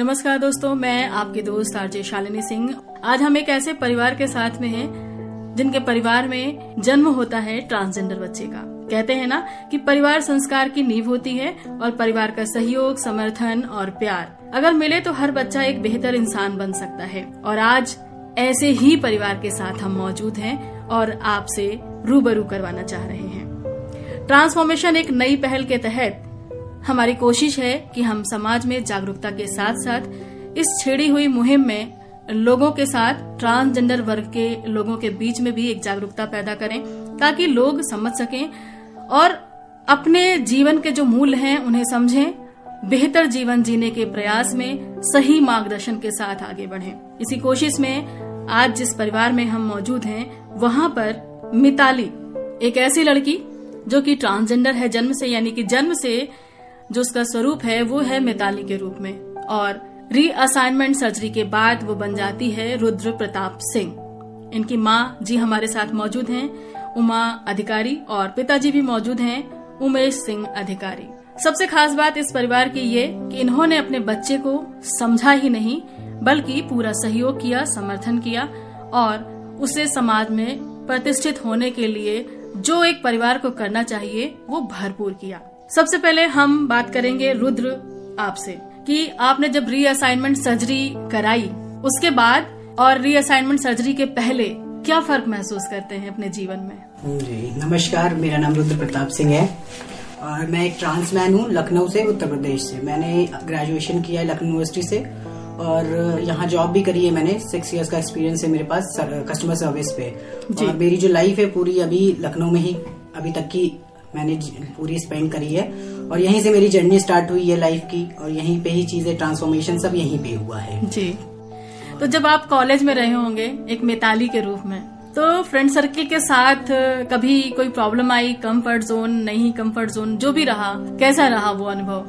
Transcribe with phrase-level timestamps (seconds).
[0.00, 4.50] नमस्कार दोस्तों, मैं आपकी दोस्त आरजे शालिनी सिंह। आज हम एक ऐसे परिवार के साथ
[4.60, 9.78] में हैं, जिनके परिवार में जन्म होता है ट्रांसजेंडर बच्चे का। कहते हैं ना कि
[9.78, 15.00] परिवार संस्कार की नींव होती है और परिवार का सहयोग, समर्थन और प्यार। अगर मिले
[15.00, 17.96] तो हर बच्चा एक बेहतर इंसान बन सकता है। और आज
[18.38, 24.26] ऐसे ही परिवार के साथ हम मौजूद हैं और आपसे रूबरू करवाना चाह रहे हैं।
[24.26, 26.26] ट्रांसफॉर्मेशन एक नई पहल के तहत
[26.86, 31.66] हमारी कोशिश है कि हम समाज में जागरूकता के साथ साथ इस छेड़ी हुई मुहिम
[31.66, 36.54] में लोगों के साथ ट्रांसजेंडर वर्ग के लोगों के बीच में भी एक जागरूकता पैदा
[36.54, 36.80] करें,
[37.16, 38.50] ताकि लोग समझ सकें
[39.10, 39.30] और
[39.88, 42.34] अपने जीवन के जो मूल हैं, उन्हें समझें,
[42.84, 48.46] बेहतर जीवन जीने के प्रयास में सही मार्गदर्शन के साथ आगे बढ़ें। इसी कोशिश में
[48.50, 52.10] आज जिस परिवार में हम मौजूद हैं, वहाँ पर मिताली,
[52.62, 53.38] एक ऐसी लड़की
[53.88, 56.28] जो कि ट्रांसजेंडर है जन्म से, यानी कि जन्म से
[56.92, 61.82] जो उसका स्वरूप है, वो है मिताली के रूप में। और रीअसाइनमेंट सर्जरी के बाद
[61.82, 63.92] वो बन जाती है रुद्र प्रताप सिंह।
[64.54, 70.14] इनकी माँ जी हमारे साथ मौजूद हैं, उमा अधिकारी और पिताजी भी मौजूद हैं, उमेश
[70.14, 71.08] सिंह अधिकारी।
[71.44, 75.82] सबसे खास बात इस परिवार की ये कि इन्होंने अपने बच्चे को समझा ही नहीं,
[76.22, 78.48] बल्कि पूरा सहयोग किया, समर्थन किया
[78.92, 79.24] और
[79.60, 85.12] उसे समाज में प्रतिष्ठित होने के लिए जो एक परिवार को करना चाहिए, वो भरपूर
[85.12, 87.70] किया। सबसे पहले हम बात करेंगे रुद्र
[88.20, 88.52] आपसे
[88.86, 91.42] कि आपने जब रीअसाइनमेंट सर्जरी कराई
[91.84, 92.46] उसके बाद
[92.78, 94.48] और रीअसाइनमेंट सर्जरी के पहले
[94.84, 97.18] क्या फ़र्क महसूस करते हैं अपने जीवन में?
[97.18, 99.44] जी नमस्कार मेरा नाम रुद्र प्रताप सिंह है
[100.22, 104.48] और मैं एक ट्रांसमैन हूँ लखनऊ से उत्तर प्रदेश से। मैंने ग्रेजुएशन किया है लखनऊ
[104.48, 104.98] यूनिवर्सिटी से
[105.60, 109.54] और यहाँ जॉब भी करी है मैंने सिक्स इयर्स का एक्सपीरियंस है मेरे पास कस्टमर
[109.56, 110.10] सर्विस पे।
[110.60, 112.74] और मेरी जो लाइफ है पूरी अभी लखनऊ में ही
[113.16, 113.64] अभी तक की
[114.14, 114.38] मैंने
[114.76, 115.62] पूरी स्पेंड करी है।
[116.12, 119.16] और यहीं से मेरी जर्नी स्टार्ट हुई है लाइफ की। और यहीं पे ही चीज़ें
[119.16, 121.10] ट्रांसफॉर्मेशन सब यहीं पे हुआ है। जी।
[122.00, 124.82] तो जब आप कॉलेज में रहे होंगे, एक मिताली के रूप में
[125.16, 126.70] तो फ्रेंड सर्किल के साथ
[127.10, 131.64] कभी कोई प्रॉब्लम आई कंफर्ट जोन नहीं कंफर्ट जोन जो भी रहा कैसा रहा वो
[131.66, 132.04] अनुभव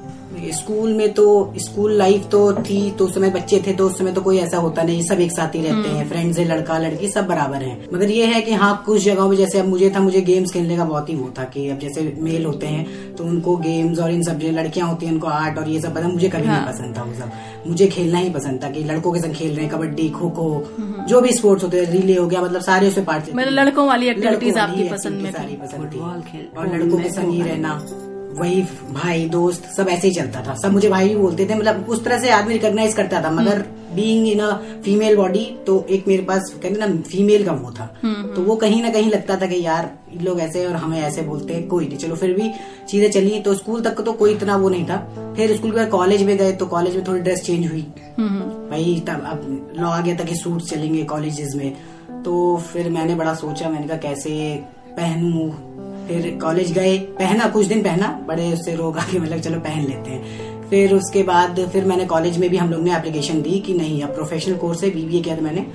[0.52, 4.12] स्कूल में तो स्कूल लाइफ तो थी तो उस समय बच्चे थे तो उस समय
[4.12, 6.78] तो कोई ऐसा होता नहीं सब एक साथ ही रहते हम्म। हैं फ्रेंड्स है लड़का
[6.78, 9.90] लड़की सब बराबर हैं मगर ये है कि हाँ कुछ जगहों में जैसे अब मुझे
[9.96, 13.16] था मुझे गेम्स खेलने का बहुत ही वो था कि अब जैसे मेल होते हैं
[13.16, 16.14] तो उनको गेम्स और इन सब लड़कियाँ होती हैं उनको आर्ट और ये सब पसंद
[16.14, 19.12] मुझे कभी हाँ। नहीं पसंद था वो सब मुझे खेलना ही पसंद था कि लड़कों
[19.14, 22.28] के संग खेल रहे हैं कबड्डी खो खो। जो भी स्पोर्ट्स होते हैं रिले हो
[22.28, 26.00] गया मतलब सारे उसमें पार्ट मतलब लड़कों वाली एक्टिविटीज़ आपकी पसंद में सारी पसंद थी
[26.58, 27.74] और लड़कों के संग ही रहना
[28.32, 28.62] वही
[28.94, 32.04] भाई दोस्त सब ऐसे ही चलता था। सब मुझे भाई भी बोलते थे मतलब उस
[32.06, 33.64] तरह से आदमी रिकॉग्नाइज करता था। मगर
[33.96, 34.52] being in a
[34.84, 38.42] female body तो एक मेरे पास कहते ना फीमेल का वो था। हम्म, हम्म। तो
[38.42, 41.68] वो कहीं ना कहीं लगता था कि यार लोग ऐसे और हमें ऐसे बोलते हैं
[41.68, 42.50] कोई नहीं। चलो फिर भी
[42.90, 44.98] चीज़ें चली। तो स्कूल तक तो कोई इतना वो नहीं था।
[45.38, 47.86] फिर स्कूल के बाद कॉलेज में गए तो कॉलेज में थोड़ी ड्रेस चेंज हुई।
[48.18, 51.72] हम्म, भाई तब अब लॉ आ गया था कि सूट चलेंगे कॉलेजेस में।
[52.24, 54.32] तो फिर मैंने बड़ा सोचा मैंने कहा कैसे
[54.92, 55.50] पहनू?
[56.12, 60.12] फिर कॉलेज गए पहना कुछ दिन पहना बड़े उससे रोग आके मतलब चलो पहन लेते
[60.12, 63.74] हैं। फिर उसके बाद फिर मैंने कॉलेज में भी हम लोग ने एप्लीकेशन दी कि
[63.74, 65.66] नहीं अब प्रोफेशनल कोर्स है बीबीए किया था मैंने।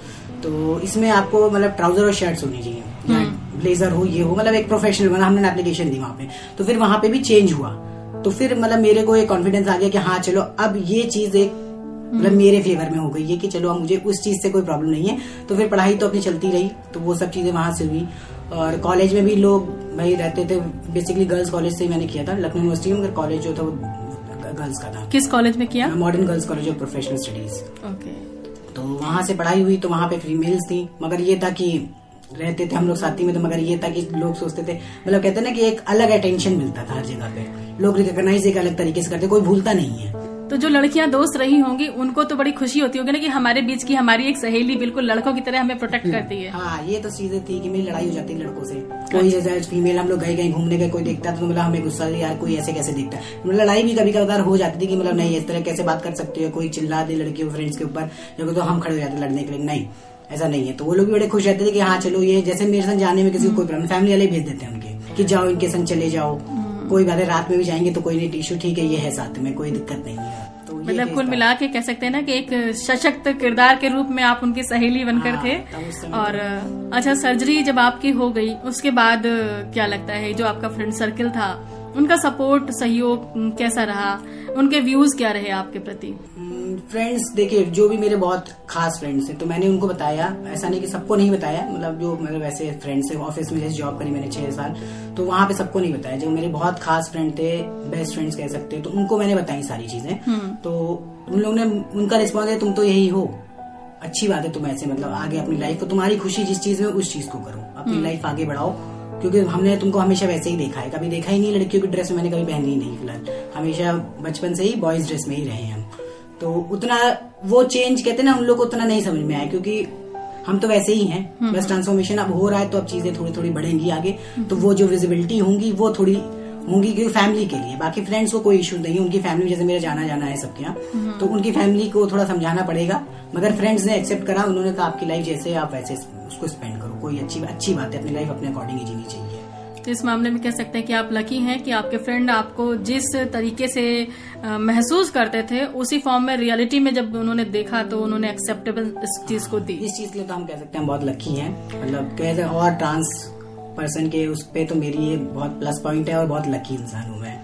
[0.42, 2.82] तो इसमें आपको मतलब ट्राउज़र और शर्ट्स होनी चाहिए।
[3.56, 6.64] ब्लेजर हम्म। हो ये हो मतलब एक प्रोफेशनल मतलब हमने एप्लीकेशन दी वहाँ पे। तो
[6.64, 7.70] फिर वहाँ पे भी चेंज हुआ।
[8.24, 11.36] तो फिर मतलब मेरे को एक कॉन्फिडेंस आ गया कि हाँ चलो अब ये चीज़
[11.36, 11.52] एक
[12.06, 14.50] मतलब हम्म। मेरे फेवर में हो गई है कि चलो अब मुझे उस चीज़ से
[14.50, 15.18] कोई प्रॉब्लम नहीं है।
[15.48, 18.06] तो फिर पढ़ाई तो अपनी चलती रही तो वो सब चीज़ें वहाँ से हुई।
[18.52, 20.60] और कॉलेज में भी लोग भाई रहते थे।
[20.92, 23.70] बेसिकली गर्ल्स कॉलेज से मैंने किया था। लखनऊ यूनिवर्सिटी में कॉलेज जो था वो
[24.52, 25.88] गर्ल्स का था। किस कॉलेज में किया?
[25.94, 28.14] Modern girls college of professional studies okay
[28.74, 31.68] तो वहाँ से पढ़ाई हुई तो वहाँ पे फीमेल्स थी। मगर ये था कि
[32.32, 35.22] रहते थे हम लोग साथी में तो मगर ये था कि लोग सोचते थे मतलब
[35.22, 37.46] कहते ना कि एक अलग अटेंशन मिलता था हर जगह पे।
[37.82, 40.12] लोग रिकॉग्नाइज एक अलग तरीके से करते कोई भूलता नहीं है।
[40.50, 43.62] तो जो लड़कियाँ दोस्त रही होंगी उनको तो बड़ी खुशी होती होगी ना कि हमारे
[43.62, 47.00] बीच की हमारी एक सहेली बिल्कुल लड़कों की तरह हमें प्रोटेक्ट करती है। हाँ ये
[47.00, 48.74] तो चीज़ें थी कि मेरी लड़ाई हो जाती है लड़कों से।
[49.12, 52.08] कोई जैसे फीमेल हम लोग गए कहीं घूमने गए कोई देखता तो मतलब हमें गुस्सा
[52.08, 53.16] यार कोई ऐसे कैसे देखता?
[53.16, 55.82] है मतलब लड़ाई भी कभी कभार हो जाती थी कि मतलब नहीं इस तरह कैसे
[55.82, 56.50] बात कर सकते हो?
[56.50, 59.64] कोई चिल्ला दे लड़कियों फ्रेंड्स के ऊपर तो हम खड़े हो जाते लड़ने के लिए।
[59.64, 59.86] नहीं
[60.32, 62.40] ऐसा नहीं है। तो वो लोग भी बड़े खुश रहते थे कि हाँ चलो ये
[62.42, 65.14] जैसे मेरे संग जाने में किसी को कोई प्रॉब्लम फैमिली वाले भेज देते हैं उनके
[65.16, 66.38] कि जाओ इनके संग चले जाओ।
[66.88, 69.10] कोई बात है रात में भी जाएँगे तो कोई नहीं टिश्यू ठीक है ये है
[69.10, 70.35] साथ में कोई दिक्कत नहीं है।
[70.86, 74.22] मतलब कुल मिला के कह सकते हैं ना कि एक सशक्त किरदार के रूप में
[74.22, 75.58] आप उनकी सहेली बनकर हाँ, थे।
[76.08, 76.34] और
[76.94, 79.22] अच्छा सर्जरी जब आपकी हो गई उसके बाद
[79.74, 81.72] क्या लगता है जो आपका फ्रेंड सर्कल था?
[81.96, 84.22] उनका सपोर्ट सहयोग कैसा रहा?
[84.56, 86.14] उनके व्यूज़ क्या रहे आपके प्रति?
[86.90, 90.80] फ्रेंड्स देखिए जो भी मेरे बहुत खास फ्रेंड्स हैं तो मैंने उनको बताया। ऐसा नहीं
[90.80, 94.10] कि सबको नहीं बताया मतलब जो मतलब ऐसे फ्रेंड्स है ऑफ़िस में जैसे जॉब करी
[94.10, 94.76] मैंने छह साल
[95.16, 97.56] तो वहाँ पे सबको नहीं बताया। जो मेरे बहुत खास फ्रेंड थे
[97.90, 100.72] बेस्ट फ्रेंड्स कह सकते हैं तो उनको मैंने बताई सारी चीज़ें। हम्म। तो
[101.28, 101.64] उन लोगों ने
[101.94, 103.22] उनका रिस्पॉन्स है तुम तो यही हो।
[104.02, 106.88] अच्छी बात है तुम ऐसे मतलब आगे अपनी लाइफ को तुम्हारी खुशी जिस चीज़ में
[106.88, 108.74] उस चीज़ को करो। अपनी लाइफ आगे बढ़ाओ।
[109.20, 112.10] क्योंकि हमने तुमको हमेशा वैसे ही देखा है। कभी देखा ही नहीं लड़कियों की ड्रेस
[112.10, 115.44] में मैंने कभी पहनी ही नहीं फ़िलहाल। हमेशा बचपन से ही बॉयज़ ड्रेस में ही
[115.44, 115.85] रहे हैं हम।
[116.40, 116.96] तो उतना
[117.44, 119.80] वो चेंज कहते ना उन लोग को उतना नहीं समझ में आया क्योंकि
[120.46, 123.32] हम तो वैसे ही हैं। बस ट्रांसफॉर्मेशन अब हो रहा है तो अब चीज़ें थोड़ी
[123.32, 124.16] थोड़ी बढ़ेंगी आगे।
[124.50, 126.14] तो वो जो विजिबिलिटी होंगी वो थोड़ी
[126.68, 129.80] होंगी क्योंकि फैमिली के लिए। बाकी फ्रेंड्स को कोई इशू नहीं उनकी फैमिली जैसे मेरा
[129.80, 133.02] जाना जाना है सबके यहाँ। तो उनकी फैमिली को थोड़ा समझाना पड़ेगा।
[133.34, 137.00] मगर फ्रेंड्स ने एक्सेप्ट करा उन्होंने कहा आपकी लाइफ जैसे आप वैसे उसको स्पेंड करो।
[137.00, 139.25] कोई अच्छी अच्छी बात है अपनी लाइफ अपने अकॉर्डिंग ही जीनी चाहिए।
[139.86, 142.64] तो इस मामले में कह सकते हैं कि आप लकी हैं कि आपके फ्रेंड आपको
[142.86, 143.82] जिस तरीके से
[144.44, 149.18] महसूस करते थे उसी फॉर्म में रियलिटी में जब उन्होंने देखा तो उन्होंने एक्सेप्टेबल इस
[149.28, 151.50] चीज़ को दी। इस चीज़ के लिए तो हम कह सकते हैं बहुत लकी हैं।
[151.82, 153.12] मतलब कहते हैं और ट्रांस
[153.76, 157.10] पर्सन के उस पे तो मेरी ये बहुत प्लस पॉइंट है और बहुत लकी इंसान
[157.10, 157.36] हूँ मैं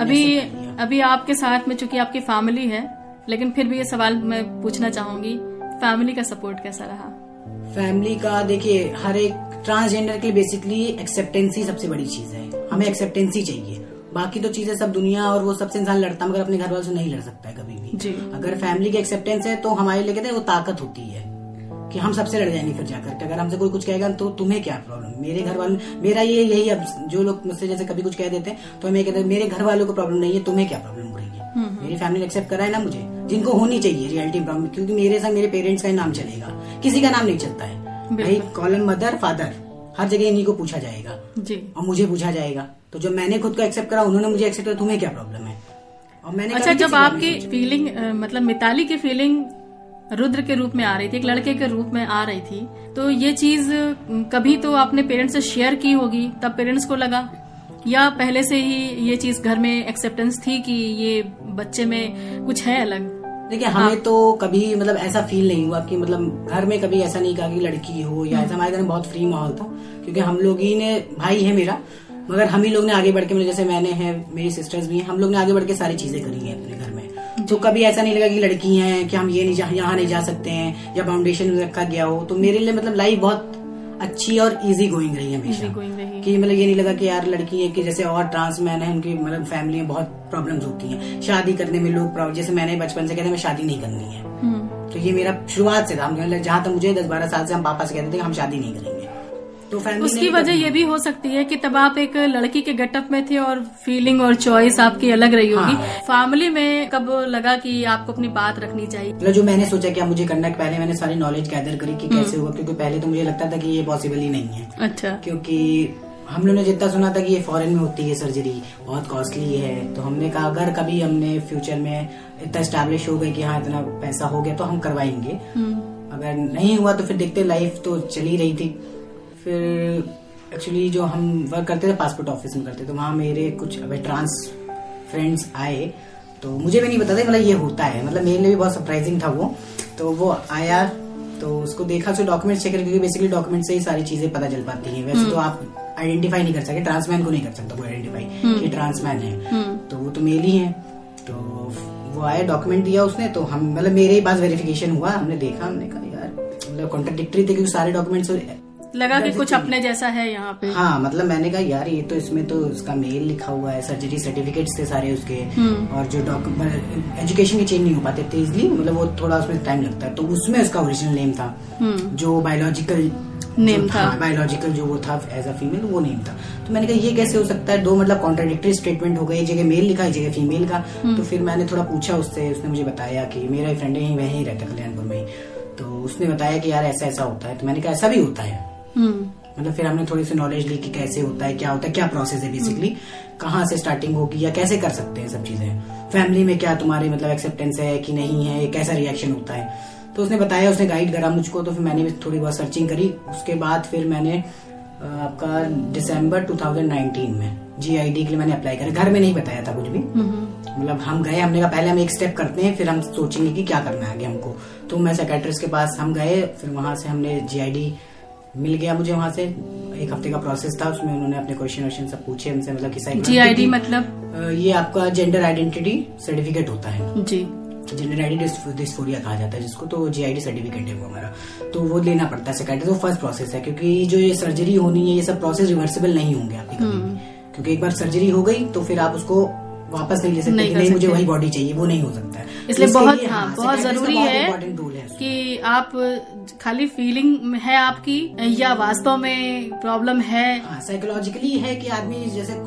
[0.00, 0.38] अभी।
[0.80, 2.82] अभी आपके साथ में चूँकि आपकी फैमिली है
[3.28, 5.36] लेकिन फिर भी ये सवाल मैं पूछना चाहूँगी
[5.80, 7.10] फैमिली का सपोर्ट कैसा रहा?
[7.74, 12.86] फैमिली का देखिए हर एक ट्रांसजेंडर के लिए बेसिकली एक्सेप्टेंसी सबसे बड़ी चीज़ है। हमें
[12.86, 13.84] एक्सेप्टेंसी चाहिए।
[14.14, 16.92] बाकी तो चीज़ें सब दुनिया और वो सबसे इंसान लड़ता मगर अपने घर वालों से
[16.92, 20.28] नहीं लड़ सकता है कभी भी। अगर फैमिली की एक्सेप्टेंस है तो हमारे लिए कहते
[20.28, 21.22] हैं वो ताकत होती है
[21.92, 24.62] कि हम सबसे लड़ जाएँगे फिर जाकर। के अगर हमसे कोई कुछ कहेगा तो तुम्हें
[24.62, 28.14] क्या प्रॉब्लम मेरे घर वालों मेरा ये यही अब जो लोग मुझसे जैसे कभी कुछ
[28.14, 30.68] कह देते हैं तो हमें कहते हैं मेरे घर वालों को प्रॉब्लम नहीं है तुम्हें
[30.68, 31.52] क्या प्रॉब्लम हो रही है
[31.82, 35.20] मेरी फैमिली ने एक्सेप्ट करा है ना मुझे। जिनको होनी चाहिए रियलिटी प्रॉब्लम क्योंकि मेरे
[35.20, 36.48] साथ मेरे पेरेंट्स का ही नाम चलेगा।
[36.82, 39.52] किसी का नाम नहीं चलता है। भाई कॉलम मदर फादर
[39.98, 43.56] हर जगह इन्हीं को पूछा जाएगा। जी। और मुझे पूछा जाएगा। तो जब मैंने खुद
[43.56, 45.56] को एक्सेप्ट करा उन्होंने मुझे एक्सेप्ट करा तुम्हें क्या प्रॉब्लम है?
[46.24, 49.44] और मैंने अच्छा जब आपकी फीलिंग मतलब मिताली की फीलिंग
[50.12, 52.66] रुद्र के रूप में आ रही थी एक लड़के के रूप में आ रही थी
[52.96, 53.70] तो ये चीज़
[54.32, 57.28] कभी तो आपने पेरेंट्स से शेयर की होगी तब पेरेंट्स को लगा?
[57.86, 58.76] या पहले से ही
[59.08, 61.22] ये चीज़ घर में एक्सेप्टेंस थी कि ये
[61.54, 63.23] बच्चे में कुछ है अलग?
[63.54, 67.20] देखिए हमें तो कभी मतलब ऐसा फील नहीं हुआ कि मतलब घर में कभी ऐसा
[67.20, 69.64] नहीं कहा कि लड़की हो या ऐसा हमारे घर में बहुत फ्री माहौल था
[70.04, 71.78] क्योंकि हम लोग ही ने भाई है मेरा
[72.30, 74.98] मगर हम ही लोग ने आगे बढ़ के मतलब जैसे मैंने है मेरी सिस्टर्स भी
[74.98, 77.56] हैं हम लोग ने आगे बढ़ के सारी चीज़ें करी हैं अपने घर में। तो
[77.56, 80.20] कभी ऐसा नहीं लगा कि लड़की हैं कि हम ये नहीं जा यहाँ नहीं जा
[80.20, 84.58] सकते हैं या फाउंडेशन रखा गया हो। तो मेरे लिए मतलब लाइफ बहुत अच्छी और
[84.64, 85.66] इजी गोइंग रही है हमेशा।
[86.24, 88.92] कि मतलब ये नहीं लगा कि यार लड़की है कि जैसे और ट्रांस मैन है
[88.92, 93.06] उनकी मतलब फैमिली में बहुत प्रॉब्लम्स होती हैं। शादी करने में लोग जैसे मैंने बचपन
[93.06, 96.40] से कहते मैं शादी नहीं करनी है। हम्म। तो ये मेरा शुरुआत से था। हम
[96.40, 98.74] जहाँ तक मुझे दस बारह साल से हम पापा से कहते थे हम शादी नहीं
[98.74, 99.02] करेंगे।
[99.70, 102.72] तो फैमिली उसकी वजह ये भी हो सकती है कि तब आप एक लड़की के
[102.72, 107.10] गेटअप में थे और फीलिंग और चॉइस आपकी अलग रही होगी। हाँ। फैमिली में कब
[107.28, 109.12] लगा कि आपको अपनी बात रखनी चाहिए?
[109.12, 112.08] मतलब जो मैंने सोचा कि मुझे करना है पहले मैंने सारी नॉलेज गैदर करी कि
[112.08, 115.10] कैसे होगा क्योंकि पहले तो मुझे लगता था कि ये पॉसिबल ही नहीं है। अच्छा।
[115.24, 115.58] क्योंकि
[116.30, 119.54] हम लोग ने जितना सुना था कि ये फॉरेन में होती है सर्जरी बहुत कॉस्टली
[119.54, 122.08] है तो हमने कहा अगर कभी हमने फ्यूचर में
[122.44, 125.74] इतना स्टैब्लिश हो गए कि हाँ इतना पैसा हो गया तो हम करवाएँगे। हम्म।
[126.16, 128.68] अगर नहीं हुआ तो फिर देखते लाइफ तो चली रही थी।
[129.44, 129.62] फिर
[130.54, 133.98] एक्चुअली जो हम वर्क करते थे पासपोर्ट ऑफ़िस में करते थे वहाँ मेरे कुछ अभी
[133.98, 134.50] ट्रांस
[135.10, 135.92] फ्रेंड्स आए
[136.42, 138.74] तो मुझे भी नहीं पता था मतलब ये होता है। मतलब मेरे लिए भी बहुत
[138.74, 139.54] सरप्राइजिंग था वो।
[139.98, 140.84] तो वो आया
[141.40, 144.62] तो उसको देखा उसके डॉक्यूमेंट चेक क्योंकि बेसिकली डॉक्यूमेंट से ही सारी चीज़ें पता चल
[144.62, 145.62] पाती हैं। वैसे तो आप
[145.98, 149.96] आइडेंटिफाई नहीं कर सके ट्रांसमैन को नहीं कर सकता कोई आइडेंटिफाई कि ट्रांसमैन है। तो
[149.96, 150.72] वो तो मेल ही है।
[151.26, 151.34] तो
[152.14, 155.66] वो आया डॉक्यूमेंट दिया उसने तो हम मतलब मेरे ही पास वेरिफिकेशन हुआ हमने देखा
[155.66, 156.30] हमने कहा यार
[156.70, 158.30] मतलब कॉन्ट्रडिक्टरी थे क्योंकि सारे डॉक्यूमेंट्स
[158.94, 162.14] लगा कि कुछ अपने जैसा है यहाँ पे। हाँ मतलब मैंने कहा यार ये तो
[162.16, 165.38] इसमें तो उसका मेल लिखा हुआ है सर्जरी सर्टिफिकेट्स थे सारे उसके
[165.96, 169.64] और जो डॉक्यूमेंट एजुकेशन के चेंज नहीं हो पाते थे इजिली मतलब वो थोड़ा उसमें
[169.64, 173.10] टाइम लगता है। तो उसमें उसका ओरिजिनल नेम था। जो बायोलॉजिकल
[173.58, 176.36] नेम था। बायोलॉजिकल जो वो था एज अ फीमेल वो नेम था।
[176.66, 177.78] तो मैंने कहा ये कैसे हो सकता है?
[177.78, 181.22] दो मतलब कॉन्ट्राडिक्टरी स्टेटमेंट हो गए एक जगह मेल लिखा एक जगह फीमेल का। तो
[181.22, 184.66] फिर मैंने थोड़ा पूछा उससे उसने मुझे बताया कि मेरा फ्रेंड है वहीं ही रहता
[184.66, 185.26] कल्याणपुर में।
[185.78, 188.42] तो उसने बताया कि यार ऐसा ऐसा होता है। तो मैंने कहा ऐसा भी होता
[188.42, 191.86] है। हम्म मतलब फिर हमने थोड़ी सी नॉलेज ली कि कैसे होता है क्या होता
[191.86, 192.88] है क्या प्रोसेस है बेसिकली
[193.40, 195.80] कहाँ से स्टार्टिंग होगी या कैसे कर सकते हैं सब चीज़ें।
[196.12, 199.92] फैमिली में क्या तुम्हारी मतलब एक्सेप्टेंस है कि नहीं है कैसा रिएक्शन होता है?
[200.16, 203.08] तो उसने बताया उसने गाइड करा मुझको तो फिर मैंने भी थोड़ी बहुत सर्चिंग करी।
[203.30, 204.38] उसके बाद फिर मैंने
[205.02, 209.72] आपका दिसंबर 2019 में जीआईडी के लिए मैंने अप्लाई करा। घर में नहीं बताया था
[209.72, 213.00] कुछ भी। मतलब हम गए हमने कहा पहले हम एक स्टेप करते हैं फिर हम
[213.02, 214.56] सोचेंगे कि क्या करना है आगे हमको।
[214.90, 217.94] तो मैं सेक्रेटरीज के पास हम गए फिर वहाँ से हमने जीआईडी
[218.56, 222.06] मिल गया मुझे वहाँ से। एक हफ़्ते का प्रोसेस था उसमें उन्होंने अपने क्वेश्चन वोश्चन
[222.08, 224.50] सब पूछे हमसे मतलब कि जीआईडी मतलब?
[224.54, 227.46] ये आपका जेंडर आइडेंटिटी सर्टिफिकेट होता है। जी।
[227.94, 228.36] जनरल
[228.76, 231.32] डिस्फोरिया कहा जाता है जिसको तो जीआईडी सर्टिफिकेट है वो हमारा।
[231.74, 235.10] तो वो लेना पड़ता है सेकेंड तो फ़र्स्ट प्रोसेस है क्योंकि जो ये सर्जरी होनी
[235.10, 237.16] है ये सब प्रोसेस रिवर्सिबल नहीं होंगे आपकी कभी हम्म।
[237.54, 239.44] क्योंकि एक बार सर्जरी हो गई तो फिर आप उसको
[239.94, 242.88] वापस नहीं ले सकते नहीं, नहीं मुझे वही बॉडी चाहिए वो नहीं हो सकता। इसलिए
[242.88, 244.52] बहुत हाँ, हाँ बहुत ज़रूरी है,
[245.18, 245.90] कि आप
[246.60, 248.18] खाली फीलिंग है आपकी
[248.60, 252.62] या वास्तव में प्रॉब्लम है। साइकोलॉजिकली हाँ, है कि आदमी जैसे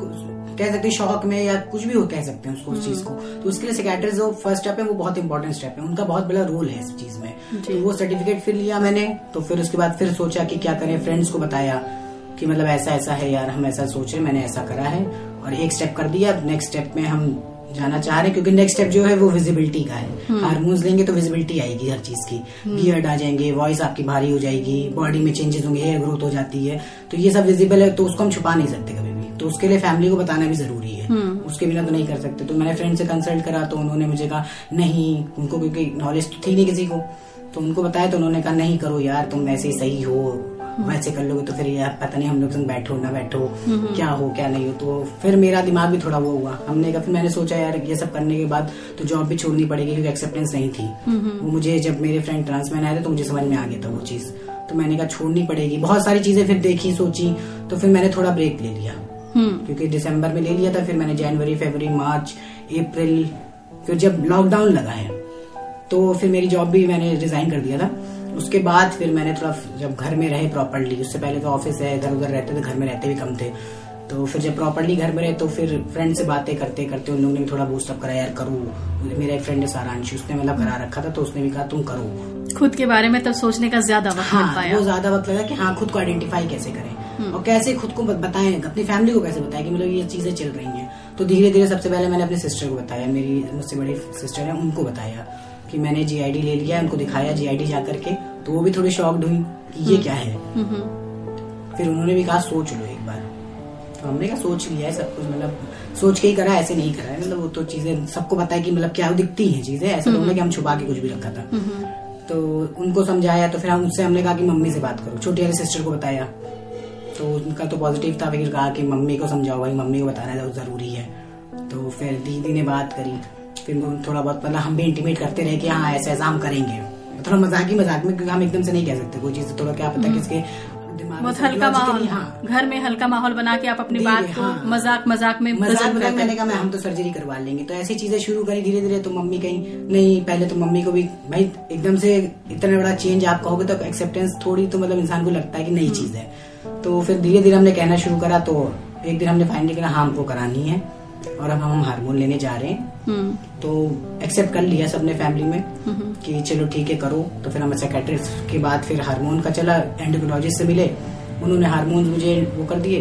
[0.58, 3.02] कह सकते हैं शौक में या कुछ भी हो कह सकते हैं उसको उस चीज़
[3.04, 5.84] को। हम्म। तो उसके लिए सेक्रेटरी जो फ़र्स्ट स्टेप है वो बहुत इंपॉर्टेंट स्टेप है।
[5.84, 9.40] उनका बहुत बड़ा रोल है इस चीज़ में। तो वो सर्टिफिकेट फिर लिया मैंने तो
[9.40, 11.76] फिर उसके बाद फिर सोचा कि क्या करें फ्रेंड्स को बताया
[12.40, 15.04] कि मतलब ऐसा ऐसा है यार हम ऐसा सोचे मैंने ऐसा करा है।
[15.48, 18.50] और एक स्टेप कर दिया अब नेक्स्ट स्टेप में हम जाना चाह रहे हैं क्योंकि
[18.50, 20.08] नेक्स्ट स्टेप जो है वो विजिबिलिटी का है।
[20.40, 22.36] हार्मोन्स। लेंगे तो विजिबिलिटी आएगी हर चीज़ की।
[22.68, 26.22] बियर्ड हम्म। आ जाएँगे वॉइस आपकी भारी हो जाएगी बॉडी में चेंजेस होंगे हेयर ग्रोथ
[26.22, 29.12] हो जाती है। तो ये सब विजिबल है तो उसको हम छुपा नहीं सकते कभी
[29.12, 32.06] भी। तो उसके लिए फैमिली को बताना भी ज़रूरी है। हम्म। उसके बिना तो नहीं
[32.06, 35.86] कर सकते। तो मैंने फ्रेंड से कंसल्ट करा तो उन्होंने मुझे कहा नहीं उनको क्योंकि
[35.96, 37.02] नॉलेज तो थी नहीं किसी को।
[37.54, 41.10] तो उनको बताया तो उन्होंने कहा नहीं करो यार तुम ऐसे ही सही हो। वैसे
[41.10, 44.28] कर लोगे तो फिर ये पता नहीं हम लोग संग बैठो ना बैठो क्या हो
[44.30, 47.30] क्या नहीं हो। तो फिर मेरा दिमाग भी थोड़ा वो हुआ। हमने कहा फिर मैंने
[47.30, 50.68] सोचा यार ये सब करने के बाद तो जॉब भी छोड़नी पड़ेगी क्योंकि एक्सेप्टेंस नहीं
[50.70, 50.86] थी।
[51.40, 53.88] वो मुझे जब मेरे फ्रेंड ट्रांसमैन आए थे तो मुझे समझ में आ गया था
[53.88, 54.30] वो चीज़।
[54.68, 57.34] तो मैंने कहा छोड़नी पड़ेगी। बहुत सारी चीज़ें फिर देखी सोची
[57.70, 58.92] तो फिर मैंने थोड़ा ब्रेक ले लिया।
[59.34, 62.34] हम्म। क्योंकि दिसंबर में ले लिया था फिर मैंने जनवरी फरवरी मार्च
[62.78, 63.28] अप्रैल
[63.86, 65.16] फिर जब लॉकडाउन लगा है
[65.90, 67.90] तो फिर मेरी जॉब भी मैंने रिजाइन कर दिया था।
[68.38, 71.96] उसके बाद फिर मैंने थोड़ा जब घर में रहे प्रॉपरली उससे पहले तो ऑफ़िस है
[71.98, 73.50] इधर उधर रहते थे घर में रहते भी कम थे।
[74.10, 77.18] तो फिर जब प्रॉपरली घर में रहे तो फिर फ्रेंड से बातें करते करते उन
[77.22, 78.50] लोगों ने थोड़ा बूस्टअप करा यार करो
[79.18, 81.82] मेरा एक फ्रेंड है सारांशी उसने मतलब करा रखा था तो उसने भी कहा तुम
[81.82, 85.28] करो। खुद के बारे में तब सोचने का ज़्यादा वक्त हाँ, पाया। वो ज़्यादा वक्त
[85.28, 86.94] लगा कि हाँ खुद को आइडेंटिफाई कैसे करें?
[87.18, 90.34] हम्म। और कैसे खुद को बताएँ अपनी फैमिली को कैसे बताएँ कि मतलब ये चीज़ें
[90.34, 90.90] चल रही हैं?
[91.18, 94.52] तो धीरे धीरे सबसे पहले मैंने अपने सिस्टर को बताया मेरी मुझसे बड़ी सिस्टर है
[94.52, 95.26] उनको बताया।
[95.70, 99.24] कि मैंने जीआईडी ले लिया उनको दिखाया जीआईडी जा करके तो वो भी थोड़ी शॉक्ड
[99.24, 103.22] हुई कि ये हम्म। क्या है। हम्म। फिर उन्होंने भी कहा सोच लो एक बार।
[104.02, 105.58] तो हमने कहा सोच लिया है सब कुछ मतलब
[106.00, 108.62] सोच के ही करा ऐसे नहीं करा है। मतलब वो तो चीज़ें सबको पता है
[108.62, 111.30] कि मतलब क्या दिखती है चीज़ें ऐसा तो कि हम छुपा के कुछ भी रखा
[111.30, 111.42] था।
[112.28, 112.36] तो
[112.78, 115.54] उनको समझाया तो फिर हम उससे हमने कहा कि मम्मी से बात करो। छोटी वाली
[115.54, 116.24] सिस्टर को बताया।
[117.18, 120.34] तो उनका तो पॉजिटिव था फिर कहा कि मम्मी को समझाओ भाई मम्मी को बताना
[120.34, 121.04] ज़रूरी है।
[121.68, 123.37] तो फिर दीदी ने बात करी।
[123.68, 126.80] फिर थोड़ा बहुत मतलब हम भी इंटीमेट करते रहे कि हाँ ऐसा ऐसा हम करेंगे
[127.20, 129.72] थोड़ा मज़ाक ही मज़ाक में क्योंकि हम एकदम से नहीं कह सकते कोई चीज़ थोड़ा
[129.72, 130.42] क्या पता हम्म। किसके
[131.02, 134.62] बहुत हल्का माहौल हाँ। घर में हल्का माहौल बना के आप अपनी बात को हाँ।
[134.66, 137.94] मज़ाक मज़ाक में मज़ाक मज़ाक मैंने कहा मैं हम तो सर्जरी करवा लेंगे तो ऐसी
[137.94, 141.50] चीज़ें शुरू करी धीरे धीरे तो मम्मी कहीं नहीं पहले तो मम्मी को भी भाई
[141.72, 142.16] एकदम से
[142.50, 145.70] इतना बड़ा चेंज आप कहोगे तो एक्सेप्टेंस थोड़ी तो मतलब इंसान को लगता है कि
[145.70, 148.54] नई हम्म। चीज़ है तो फिर धीरे धीरे हमने कहना शुरू करा तो
[149.06, 150.82] एक दिन हमने फाइनली किया हाँ हमको करानी है
[151.30, 153.70] और अब हम हारमोन लेने जा रहे हैं हम्म। तो
[154.22, 157.76] एक्सेप्ट कर लिया सबने फैमिली में हम्म। कि चलो ठीक है करो तो फिर हम
[157.76, 158.16] सेक्रेटरी
[158.50, 160.90] के बाद फिर हारमोन का चला एंडोक्रोलॉजिस्ट से मिले
[161.42, 163.00] उन्होंने हारमोन मुझे वो कर दिए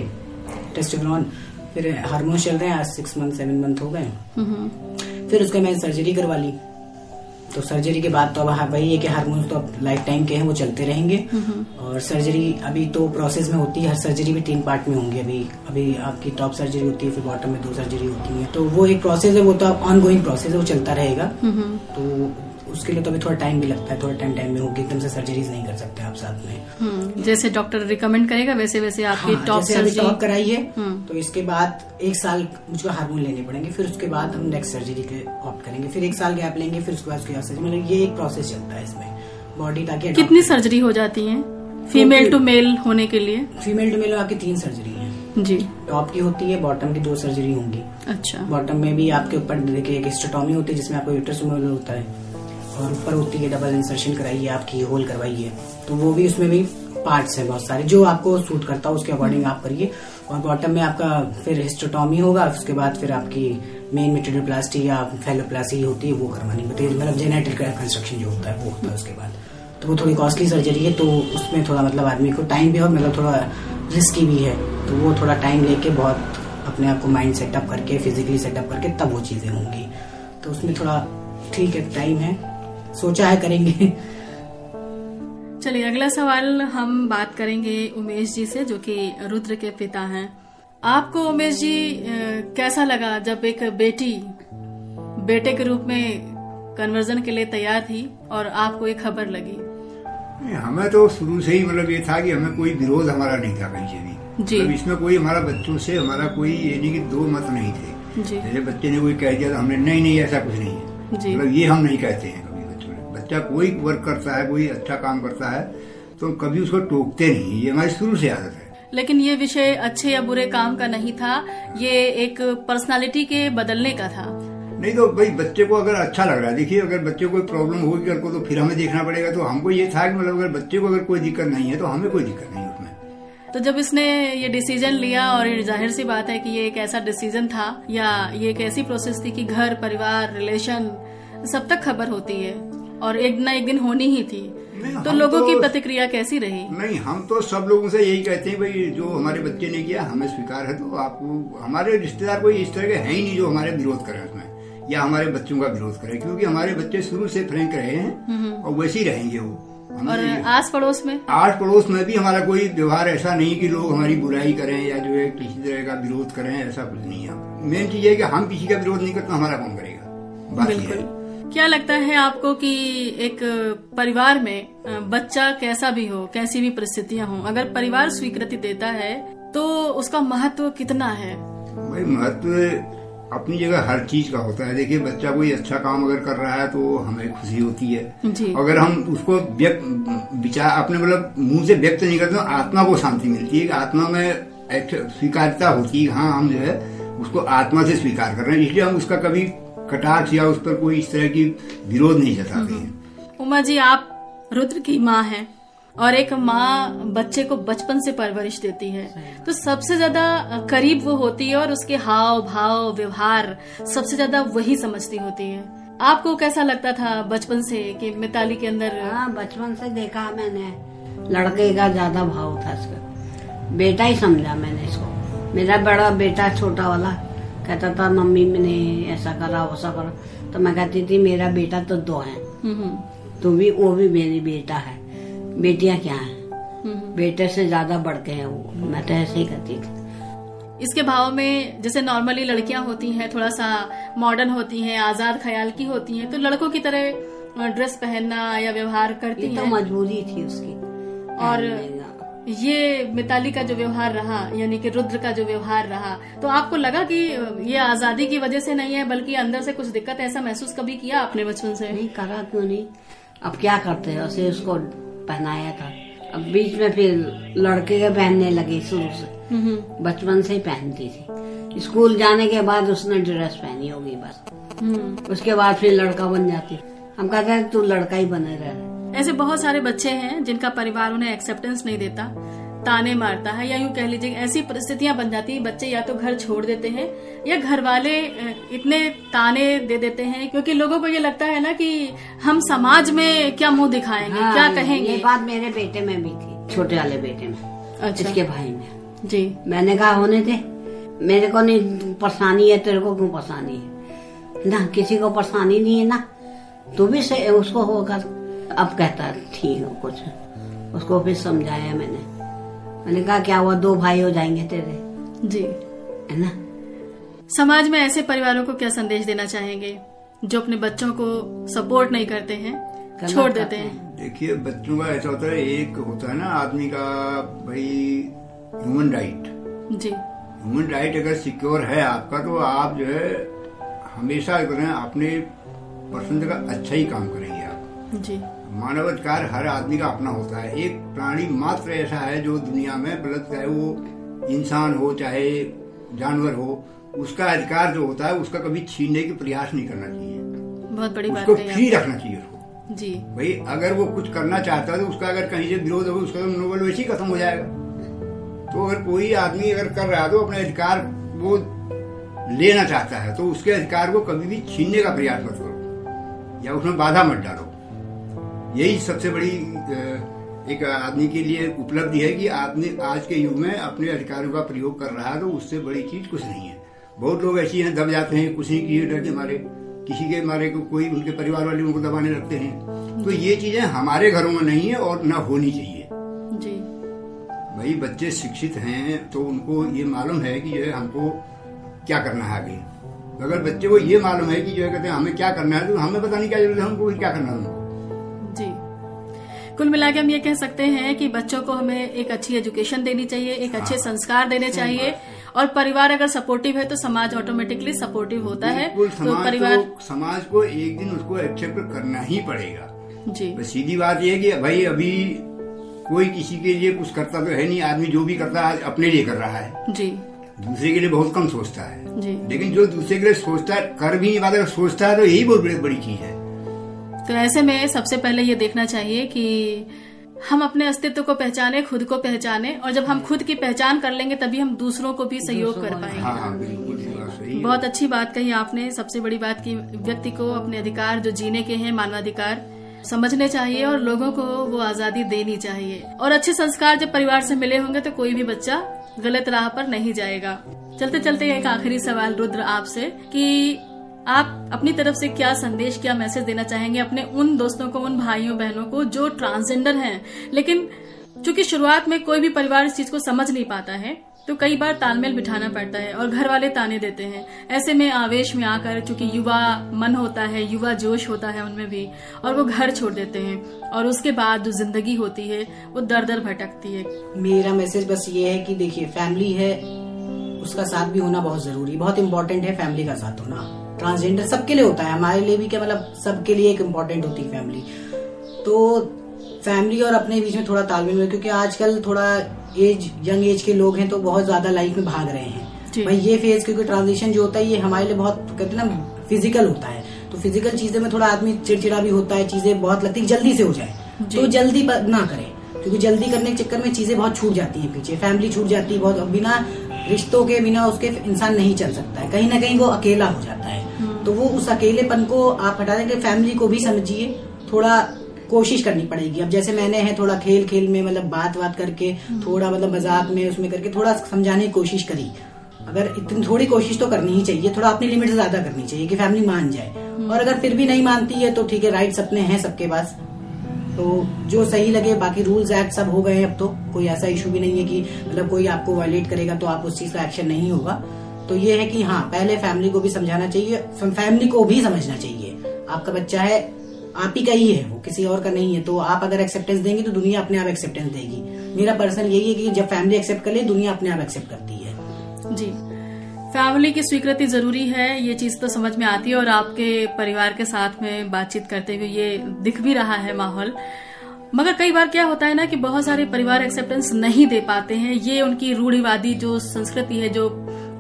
[0.76, 1.26] टेस्टोग्रॉन
[1.74, 4.08] फिर हारमोन चल रहे हैं आज सिक्स मंथ सेवन मंथ हो गए
[4.38, 6.54] हम्म। फिर उसके मैंने सर्जरी करवा ली
[7.56, 10.26] तो सर्जरी के बाद तो अब हाँ, वही है कि हार्मोन तो अब लाइफ टाइम
[10.26, 11.18] के हैं वो चलते रहेंगे।
[11.80, 15.20] और सर्जरी अभी तो प्रोसेस में होती है हर सर्जरी भी तीन पार्ट में होंगी
[15.20, 15.40] अभी।
[15.70, 18.86] अभी आपकी टॉप सर्जरी होती है फिर बॉटम में दो सर्जरी होती है। तो वो
[18.86, 22.32] एक प्रोसेस है वो तो ऑन गोइंग प्रोसेस है वो चलता रहेगा। तो
[22.72, 25.00] उसके लिए तो अभी थोड़ा टाइम भी लगता है थोड़ा टाइम टाइम में होगी एकदम
[25.00, 29.04] से सर्जरीज नहीं कर सकते आप साथ में। हम्म, जैसे डॉक्टर रिकमेंड करेगा वैसे वैसे
[29.04, 33.22] आपकी हाँ, टॉप सर्जरी टॉप कराई है हम्म। तो इसके बाद एक साल मुझको हार्मोन
[33.22, 36.56] लेने पड़ेंगे फिर उसके बाद हम नेक्स्ट सर्जरी के ऑप्ट करेंगे फिर एक साल गैप
[36.58, 39.18] लेंगे फिर उसके बाद उसके बाद सर्जरी मतलब ये एक प्रोसेस चलता है इसमें
[39.58, 41.58] बॉडी ताकि कितनी सर्जरी हो जाती है?
[41.88, 43.48] फीमेल टू मेल होने के लिए?
[43.66, 45.58] फीमेल टू मेल आपकी तीन सर्जरी है। जी।
[45.90, 49.56] टॉप की होती है बॉटम की दो सर्जरी होंगी। अच्छा। बॉटम में भी आपके ऊपर
[49.56, 50.08] देखिए एक
[50.56, 52.27] होती है जिसमें आपको यूट्रस होता है।
[52.78, 55.52] और ऊपर होती है डबल इंसर्शन कराइए, आपकी होल करवाइए।
[55.88, 56.64] तो वो भी उसमें भी
[57.06, 59.92] पार्ट्स हैं बहुत सारे। जो आपको सूट करता है, उसके अकॉर्डिंग आप करिए।
[60.30, 61.10] और बॉटम में आपका
[61.44, 63.62] फिर हिस्टोटॉमी होगा, उसके बाद फिर आपकी
[63.94, 68.72] मेन मेटेरियोप्लास्टी या फेलोप्लास्टी होती है, वो करवानी। मतलब जेनेटिक कंस्ट्रक्शन जो होता है, वो
[68.72, 69.32] होता है उसके बाद।
[69.82, 71.04] तो वो थोड़ी कॉस्टली सर्जरी है तो
[71.36, 73.32] उसमें थोड़ा मतलब आदमी को टाइम भी और मतलब थोड़ा
[73.94, 74.56] रिस्की भी है।
[74.88, 78.90] तो वो थोड़ा टाइम लेके बहुत अपने आप को माइंड सेटअप करके फिजिकली सेटअप करके,
[78.90, 79.86] तब वो चीज़ें होंगी।
[80.44, 81.06] तो उसमें थोड़ा
[81.54, 82.57] ठीक है टाइम है।
[82.98, 83.94] सोचा है करेंगे।
[85.62, 88.96] चलिए अगला सवाल हम बात करेंगे उमेश जी से जो कि
[89.28, 90.28] रुद्र के पिता हैं।
[90.84, 92.04] आपको उमेश जी
[92.58, 94.14] कैसा लगा जब एक बेटी
[95.28, 96.36] बेटे के रूप में
[96.78, 99.58] कन्वर्जन के लिए तैयार थी और आपको एक खबर लगी?
[100.56, 103.68] हमें तो शुरू से ही मतलब ये था कि हमें कोई विरोध हमारा नहीं था
[103.68, 107.00] कहीं से भी। जी। मतलब इसमें कोई हमारा बच्चों से हमारा कोई ये नहीं कि
[107.12, 110.40] दो मत नहीं थे। जैसे बच्चे ने कोई कह दिया तो हमने नहीं नहीं ऐसा
[110.40, 112.47] कुछ नहीं है। मतलब ये हम नहीं कहते हैं।
[113.28, 115.62] बच्चा कोई वर्क करता है कोई अच्छा काम करता है
[116.20, 120.10] तो कभी उसको टोकते नहीं ये हमारी शुरू से आदत है। लेकिन ये विषय अच्छे
[120.10, 121.34] या बुरे काम का नहीं था
[121.78, 121.92] ये
[122.24, 124.26] एक पर्सनालिटी के बदलने का था।
[124.80, 127.42] नहीं तो भाई बच्चे को अगर अच्छा लग रहा है देखिए अगर बच्चे को कोई
[127.48, 130.38] प्रॉब्लम होगी कल को तो फिर हमें देखना पड़ेगा तो हमको ये था कि मतलब
[130.38, 133.60] अगर बच्चे को अगर कोई दिक्कत नहीं है तो हमें कोई दिक्कत नहीं उसमें। तो
[133.62, 137.48] जब इसने ये डिसीज़न लिया और ज़ाहिर सी बात है कि ये एक ऐसा डिसीज़न
[137.50, 140.90] था या ये एक ऐसी प्रोसेस थी कि घर परिवार रिलेशन
[141.52, 142.56] सब तक खबर होती है।
[143.02, 144.54] और एक न एक दिन होनी ही थी।
[145.06, 146.64] तो लोगों तो, की प्रतिक्रिया कैसी रही?
[146.70, 150.04] नहीं हम तो सब लोगों से यही कहते हैं भाई जो हमारे बच्चे ने किया
[150.04, 153.48] हमें स्वीकार है तो आपको हमारे रिश्तेदार कोई इस तरह के है ही नहीं जो
[153.48, 157.44] हमारे विरोध करें उसमें या हमारे बच्चों का विरोध करें क्योंकि हमारे बच्चे शुरू से
[157.44, 159.64] फ्रेंक रहे हैं। और वैसे ही रहेंगे वो।
[160.10, 161.20] और आस पड़ोस में?
[161.30, 164.98] आस पड़ोस में भी हमारा कोई व्यवहार ऐसा नहीं कि लोग हमारी बुराई करें या
[164.98, 167.36] जो है किसी तरह का विरोध करें ऐसा कुछ नहीं है।
[167.66, 170.06] मेन चीज़ है कि हम किसी का विरोध नहीं करते हमारा कौन करेगा?
[170.56, 171.17] बात बिल्कुल।
[171.54, 172.70] क्या लगता है आपको कि
[173.20, 173.40] एक
[173.98, 179.16] परिवार में बच्चा कैसा भी हो कैसी भी परिस्थितियाँ हो अगर परिवार स्वीकृति देता है
[179.54, 179.64] तो
[179.94, 181.36] उसका महत्व कितना है?
[181.36, 182.50] भाई महत्व
[183.36, 186.54] अपनी जगह हर चीज़ का होता है। देखिए बच्चा कोई अच्छा काम अगर कर रहा
[186.54, 191.66] है तो हमें खुशी होती है। जी। अगर हम उसको व्यक्त विचार अपने मतलब मुँह
[191.68, 196.14] से व्यक्त नहीं करते तो आत्मा को शांति मिलती है। आत्मा में स्वीकारता होती है
[196.14, 196.78] हाँ हम जो है
[197.20, 199.42] उसको आत्मा से स्वीकार कर रहे हैं। इसलिए हम उसका कभी
[199.90, 201.44] कटाक्ष या उस पर कोई इस तरह की
[201.88, 205.48] विरोध नहीं जताते हैं। उमा जी आप रुद्र की माँ हैं
[205.96, 209.06] और एक माँ बच्चे को बचपन से परवरिश देती है।
[209.46, 214.76] तो सबसे ज़्यादा करीब वो होती है और उसके हाव भाव व्यवहार सबसे ज़्यादा वही
[214.78, 215.64] समझती होती है।
[216.02, 220.68] आपको कैसा लगता था बचपन से कि मिताली के अंदर हाँ बचपन से देखा मैंने।
[221.34, 226.88] लड़के का ज़्यादा भाव था इसका। बेटा ही समझा मैंने इसको। मेरा बड़ा बेटा छोटा
[226.90, 227.10] वाला
[227.68, 228.78] कहता था मम्मी मैंने
[229.14, 230.12] ऐसा करा वैसा करा।
[230.54, 232.36] तो मैं कहती थी मेरा बेटा तो दो है।
[233.42, 234.96] तो भी वो भी मेरी बेटा है।
[235.62, 236.36] बेटियाँ क्या है?
[237.16, 241.32] बेटे से ज़्यादा बढ़ के हैं वो। मैं तो ऐसे ही कहती थी। इसके भाव
[241.34, 243.68] में जैसे नॉर्मली लड़कियाँ होती हैं थोड़ा सा
[244.18, 248.72] मॉडर्न होती हैं आज़ाद ख्याल की होती हैं तो लड़कों की तरह ड्रेस पहनना या
[248.72, 250.74] व्यवहार करती तो मजबूरी थी उसकी।
[251.40, 251.64] और
[252.48, 256.76] ये मिताली का जो व्यवहार रहा यानी कि रुद्र का जो व्यवहार रहा तो आपको
[256.76, 257.16] लगा कि
[257.72, 260.96] ये आज़ादी की वजह से नहीं है बल्कि अंदर से कुछ दिक्कत ऐसा महसूस कभी
[260.98, 261.92] किया आपने बचपन से?
[261.92, 262.86] नहीं करा क्यों नहीं?
[263.44, 264.22] अब क्या करते हैं?
[264.22, 264.74] उसे उसको
[265.26, 265.92] पहनाया था।
[266.34, 267.16] अब बीच में फिर
[267.58, 272.48] लड़के के पहनने लगे शुरू से। हम्म, हम्म। बचपन से ही पहनती थी। स्कूल जाने
[272.48, 274.42] के बाद उसने ड्रेस पहनी होगी बस।
[274.82, 276.80] हम्म। उसके बाद फिर लड़का बन जाती।
[277.18, 281.14] हम कहते हैं तू लड़का ही बने रहे। ऐसे बहुत सारे बच्चे हैं जिनका परिवार
[281.14, 282.24] उन्हें एक्सेप्टेंस नहीं देता
[282.86, 286.14] ताने मारता है या यूँ कह लीजिए ऐसी परिस्थितियाँ बन जाती है बच्चे या तो
[286.14, 287.08] घर छोड़ देते हैं
[287.48, 288.20] या घर वाले
[288.72, 292.10] इतने ताने दे देते हैं क्योंकि लोगों को ये लगता है ना कि
[292.44, 296.30] हम समाज में क्या मुँह दिखाएँगे हाँ, क्या कहेंगे। ये बात मेरे बेटे में भी
[296.30, 297.58] थी छोटे वाले बेटे में
[298.02, 298.88] अच्छा। इसके भाई में।
[299.26, 300.60] जी। मैंने कहा होने दे।
[301.26, 304.70] मेरे को नहीं परेशानी है तेरे को क्यों परेशानी है?
[304.70, 306.24] ना किसी को परेशानी नहीं है ना।
[306.98, 308.18] तू भी से उसको होगा।
[308.72, 310.14] अब कहता ठीक है कुछ
[310.96, 312.20] उसको फिर समझाया मैंने।
[313.06, 313.74] मैंने कहा क्या हुआ?
[313.74, 315.00] दो भाई हो जाएँगे तेरे?
[315.48, 315.64] जी।
[316.32, 316.52] है ना?
[317.58, 320.00] समाज में ऐसे परिवारों को क्या संदेश देना चाहेंगे
[320.46, 324.16] जो अपने बच्चों को सपोर्ट नहीं करते हैं छोड़ देते हैं?
[324.16, 327.86] देखिए बच्चों का ऐसा होता है एक होता है ना आदमी का भाई
[328.76, 329.44] ह्यूमन राइट
[330.00, 333.48] जी। ह्यूमन राइट अगर सिक्योर है आपका तो आप जो है
[334.16, 334.58] हमेशा
[335.02, 335.28] अपने
[336.14, 340.76] पर्सन का अच्छा ही काम करेंगे आप। जी। मानवाधिकार हर आदमी का अपना होता है।
[340.80, 345.50] एक प्राणी मात्र ऐसा है जो दुनिया में गलत चाहे वो इंसान हो चाहे
[346.14, 346.84] जानवर हो
[347.18, 350.38] उसका अधिकार जो होता है उसका कभी छीनने की प्रयास नहीं करना चाहिए।
[350.92, 354.94] बहुत बड़ी उसको बात फ्री रखना चाहिए उसको। जी। भाई अगर वो कुछ करना चाहता
[354.94, 357.38] है तो उसका अगर कहीं से विरोध हो उसका तो मनोबल वैसे ही खत्म हो
[357.38, 357.64] जाएगा।
[358.74, 361.02] तो अगर कोई आदमी अगर कर रहा है तो अपने अधिकार
[361.36, 361.58] वो
[362.58, 366.74] लेना चाहता है तो उसके अधिकार को कभी भी छीनने का प्रयास मत करो। या
[366.74, 367.64] उसमें बाधा मत डालो।
[368.78, 369.48] यही सबसे बड़ी
[370.74, 374.62] एक आदमी के लिए उपलब्धि है कि आदमी आज के युग में अपने अधिकारों का
[374.62, 376.76] प्रयोग कर रहा है तो उससे बड़ी चीज़ कुछ नहीं है।
[377.20, 379.58] बहुत लोग ऐसी हैं दब जाते हैं कुछ नहीं किए डर के मारे
[380.08, 383.80] किसी के मारे को कोई उनके परिवार वाले उनको दबाने लगते हैं। तो ये चीज़ें
[383.96, 386.08] हमारे घरों में नहीं है और न होनी चाहिए।
[386.62, 386.76] जी।
[387.78, 391.30] भाई बच्चे शिक्षित हैं तो उनको ये मालूम है कि जो है हमको
[392.08, 392.78] क्या करना है आगे।
[393.46, 395.88] अगर बच्चे को ये मालूम है कि जो है कहते हैं हमें क्या करना है
[395.88, 397.86] तो हमें पता नहीं क्या ज़रूरत है हमको क्या करना है
[399.78, 403.04] कुल मिला के हम ये कह सकते हैं कि बच्चों को हमें एक अच्छी एजुकेशन
[403.04, 405.14] देनी चाहिए एक अच्छे हाँ। संस्कार देने चाहिए
[405.56, 410.46] और परिवार अगर सपोर्टिव है तो समाज ऑटोमेटिकली सपोर्टिव होता है। तो परिवार को समाज
[410.46, 412.88] को एक दिन उसको एक्सेप्ट करना ही पड़ेगा।
[413.28, 415.12] जी। बस सीधी बात यह है कि भाई अभी
[416.08, 419.10] कोई किसी के लिए कुछ करता तो है नहीं आदमी जो भी करता है अपने
[419.10, 420.10] लिए कर रहा है। जी।
[420.60, 423.82] दूसरे के लिए बहुत कम सोचता है। जी। लेकिन जो दूसरे के लिए सोचता है
[424.00, 426.36] कर भी नहीं पाता अगर सोचता है तो यही बहुत बड़ी चीज़ है।
[427.28, 429.86] तो ऐसे में सबसे पहले ये देखना चाहिए कि
[430.50, 434.12] हम अपने अस्तित्व को पहचाने खुद को पहचाने और जब हम खुद की पहचान कर
[434.12, 436.52] लेंगे तभी हम दूसरों को भी सहयोग कर पाएँगे। हाँ हाँ
[437.54, 441.64] बहुत अच्छी बात कही आपने। सबसे बड़ी बात की व्यक्ति को अपने अधिकार जो जीने
[441.64, 442.66] के हैं मानवाधिकार
[443.06, 447.56] समझने चाहिए और लोगों को वो आज़ादी देनी चाहिए। और अच्छे संस्कार जब परिवार से
[447.56, 448.82] मिले होंगे तो कोई भी बच्चा
[449.20, 450.58] गलत राह पर नहीं जाएगा।
[451.00, 453.78] चलते चलते एक आखिरी सवाल रुद्र आपसे कि
[454.28, 458.18] आप अपनी तरफ़ से क्या संदेश, क्या मैसेज देना चाहेंगे अपने उन दोस्तों को, उन
[458.20, 460.22] भाइयों, बहनों को जो ट्रांसजेंडर हैं?
[460.54, 460.88] लेकिन
[461.46, 464.16] चूँकि शुरुआत में कोई भी परिवार इस चीज़ को समझ नहीं पाता है
[464.48, 468.10] तो कई बार तालमेल बिठाना पड़ता है और घर वाले ताने देते हैं। ऐसे में
[468.12, 469.58] आवेश में आकर चूँकि युवा
[469.94, 472.08] मन होता है, युवा जोश होता है उनमें भी,
[472.46, 473.58] और वो घर छोड़ देते हैं,
[473.90, 475.62] और उसके बाद जो ज़िंदगी होती है,
[475.94, 477.04] वो दर दर भटकती है।
[477.38, 479.74] मेरा मैसेज बस ये है कि देखिए फैमिली है,
[480.62, 484.74] उसका साथ भी होना बहुत ज़रूरी, बहुत इम्पोर्टेंट है फैमिली का साथ होना। ट्रांसजेंडर सबके
[484.74, 487.84] लिए होता है। हमारे लिए भी क्या मतलब सबके लिए एक इम्पोर्टेंट होती है फैमिली
[488.66, 489.00] तो
[489.66, 492.28] फैमिली और अपने बीच में थोड़ा तालमेल में क्योंकि आजकल थोड़ा
[492.80, 495.66] एज यंग एज के लोग हैं तो बहुत ज़्यादा लाइफ में भाग रहे हैं।
[495.98, 499.24] भाई ये फ़ेज़ क्योंकि ट्रांजिशन जो होता है ये हमारे लिए बहुत कहते हैं ना
[499.30, 503.04] फ़िज़िकल होता है। तो फ़िज़िकल चीज़ें में थोड़ा आदमी चिड़चिड़ा भी होता है चीज़ें बहुत
[503.04, 506.84] लगती है जल्दी से हो जाए। तो जल्दी ना करें क्योंकि जल्दी करने के चक्कर
[506.84, 509.66] में चीज़ें बहुत छूट जाती है पीछे। फैमिली छूट जाती है बहुत बिना
[510.10, 513.42] रिश्तों के बिना उसके इंसान नहीं चल सकता है। कहीं ना कहीं वो अकेला हो
[513.44, 513.86] जाता है।
[514.28, 517.28] तो वो उस अकेलेपन को आप हटा देंगे फैमिली को भी समझिए
[517.72, 517.98] थोड़ा
[518.50, 522.12] कोशिश करनी पड़ेगी। अब जैसे मैंने है थोड़ा खेल खेल में मतलब बात बात करके
[522.46, 525.30] थोड़ा मतलब मज़ाक में उसमें करके थोड़ा समझाने की कोशिश करी।
[525.88, 529.08] अगर इतनी थोड़ी कोशिश तो करनी ही चाहिए थोड़ा अपनी लिमिट से ज़्यादा करनी चाहिए
[529.08, 529.94] कि फैमिली मान जाए।
[530.30, 533.16] और अगर फिर भी नहीं मानती है तो ठीक है राइट्स अपने हैं सबके पास।
[533.98, 537.50] तो जो सही लगे बाकी रूल्स एक्ट सब हो गए अब तो। कोई ऐसा इशू
[537.50, 540.48] भी नहीं है कि मतलब कोई आपको वायलेट करेगा तो आप उस चीज़ का एक्शन
[540.48, 541.02] नहीं होगा।
[541.50, 545.16] तो ये है कि हाँ पहले फैमिली को भी समझाना चाहिए फैमिली को भी समझना
[545.16, 545.52] चाहिए।
[545.90, 546.60] आपका बच्चा है,
[547.16, 549.80] आप ही का ही है, वो किसी और का नहीं है तो आप अगर एक्सेप्टेंस
[549.80, 551.42] देंगे तो दुनिया अपने आप एक्सेप्टेंस देगी।
[551.78, 554.74] मेरा पर्सनल यही है कि जब फैमिली एक्सेप्ट कर ले, दुनिया अपने आप एक्सेप्ट करती
[554.76, 555.66] है। जी।
[556.54, 560.54] फैमिली की स्वीकृति ज़रूरी है, ये चीज़ तो समझ में आती है और आपके परिवार
[560.54, 563.74] के साथ में बातचीत करते हुए ये दिख भी रहा है माहौल।
[564.56, 567.96] मगर कई बार क्या होता है ना कि बहुत सारे परिवार एक्सेप्टेंस नहीं दे पाते
[567.96, 570.50] हैं। ये उनकी रूढ़िवादी जो संस्कृति है, जो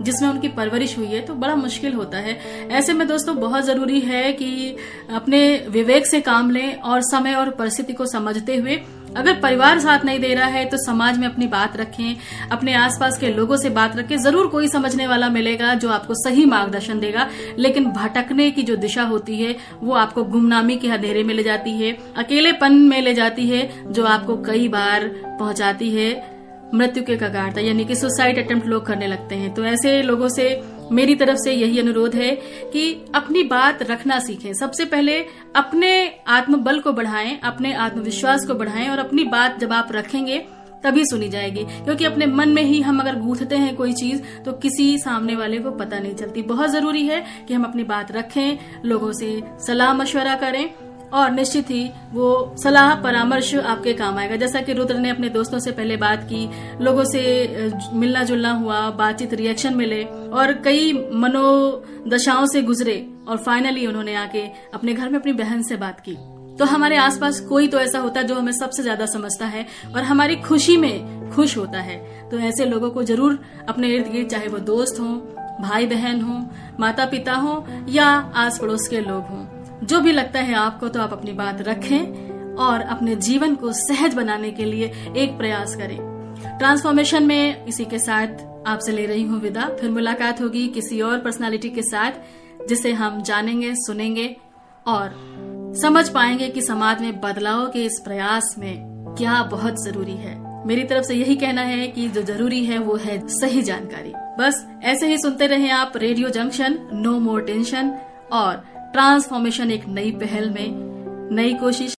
[0.01, 2.37] जिसमें उनकी परवरिश हुई है तो बड़ा मुश्किल होता है।
[2.69, 4.75] ऐसे में दोस्तों, बहुत ज़रूरी है कि
[5.11, 8.79] अपने विवेक से काम लें और समय और परिस्थिति को समझते हुए।
[9.17, 12.15] अगर परिवार साथ नहीं दे रहा है तो समाज में अपनी बात रखें,
[12.51, 16.45] अपने आसपास के लोगों से बात रखें। ज़रूर कोई समझने वाला मिलेगा जो आपको सही
[16.45, 21.33] मार्गदर्शन देगा, लेकिन भटकने की जो दिशा होती है, वो आपको गुमनामी के अंधेरे में
[21.33, 25.07] ले जाती है, अकेलेपन में ले जाती है, जो आपको कई बार
[25.39, 26.36] पहुंचाती है।
[26.73, 30.29] मृत्यु के कगार तक, यानी कि सुसाइड अटेम्प्ट लोग करने लगते हैं। तो ऐसे लोगों
[30.29, 32.31] से, मेरी तरफ़ से यही अनुरोध है
[32.73, 35.19] कि अपनी बात रखना सीखें। सबसे पहले
[35.55, 40.37] अपने आत्मबल को बढ़ाएँ, अपने आत्मविश्वास को बढ़ाएँ और अपनी बात जब आप रखेंगे,
[40.83, 44.51] तभी सुनी जाएगी। क्योंकि अपने मन में ही हम अगर गूंथते हैं कोई चीज़ तो
[44.53, 48.57] किसी सामने वाले को पता नहीं चलती। बहुत ज़रूरी है कि हम अपनी बात रखें,
[48.85, 50.69] लोगों से सलाह मशवरा करें
[51.13, 55.59] और निश्चित ही वो सलाह, परामर्श आपके काम आएगा। जैसा कि रुद्र ने अपने दोस्तों
[55.59, 56.47] से पहले बात की,
[56.81, 63.85] लोगों से मिलना जुलना हुआ, बातचीत रिएक्शन मिले और कई मनोदशाओं से गुजरे और फाइनली
[63.87, 64.41] उन्होंने आके
[64.73, 66.17] अपने घर में अपनी बहन से बात की।
[66.57, 69.65] तो हमारे आसपास कोई तो ऐसा होता है जो हमें सबसे ज़्यादा समझता है
[69.95, 71.97] और हमारी खुशी में खुश होता है।
[72.29, 73.39] तो ऐसे लोगों को ज़रूर
[73.69, 75.17] अपने इर्द गिर्द, चाहे वो दोस्त हों
[75.59, 76.41] भाई बहन हों
[76.79, 79.45] माता पिता हों या आस पड़ोस के लोग हों
[79.83, 84.13] जो भी लगता है आपको तो आप अपनी बात रखें और अपने जीवन को सहज
[84.13, 85.97] बनाने के लिए एक प्रयास करें।
[86.59, 91.19] ट्रांसफॉर्मेशन में इसी के साथ आपसे ले रही हूँ विदा। फिर मुलाकात होगी किसी और
[91.19, 92.11] पर्सनालिटी के साथ,
[92.69, 94.35] जिसे हम जानेंगे, सुनेंगे
[94.87, 100.35] और समझ पाएँगे कि समाज में बदलाव के इस प्रयास में क्या बहुत ज़रूरी है।
[100.67, 104.65] मेरी तरफ़ से यही कहना है कि जो ज़रूरी है, वो है सही जानकारी। बस
[104.83, 107.93] ऐसे ही सुनते रहे आप radio junction, no more tension
[108.31, 110.67] और ट्रांसफॉर्मेशन एक नई पहल में
[111.35, 111.95] नई कोशिश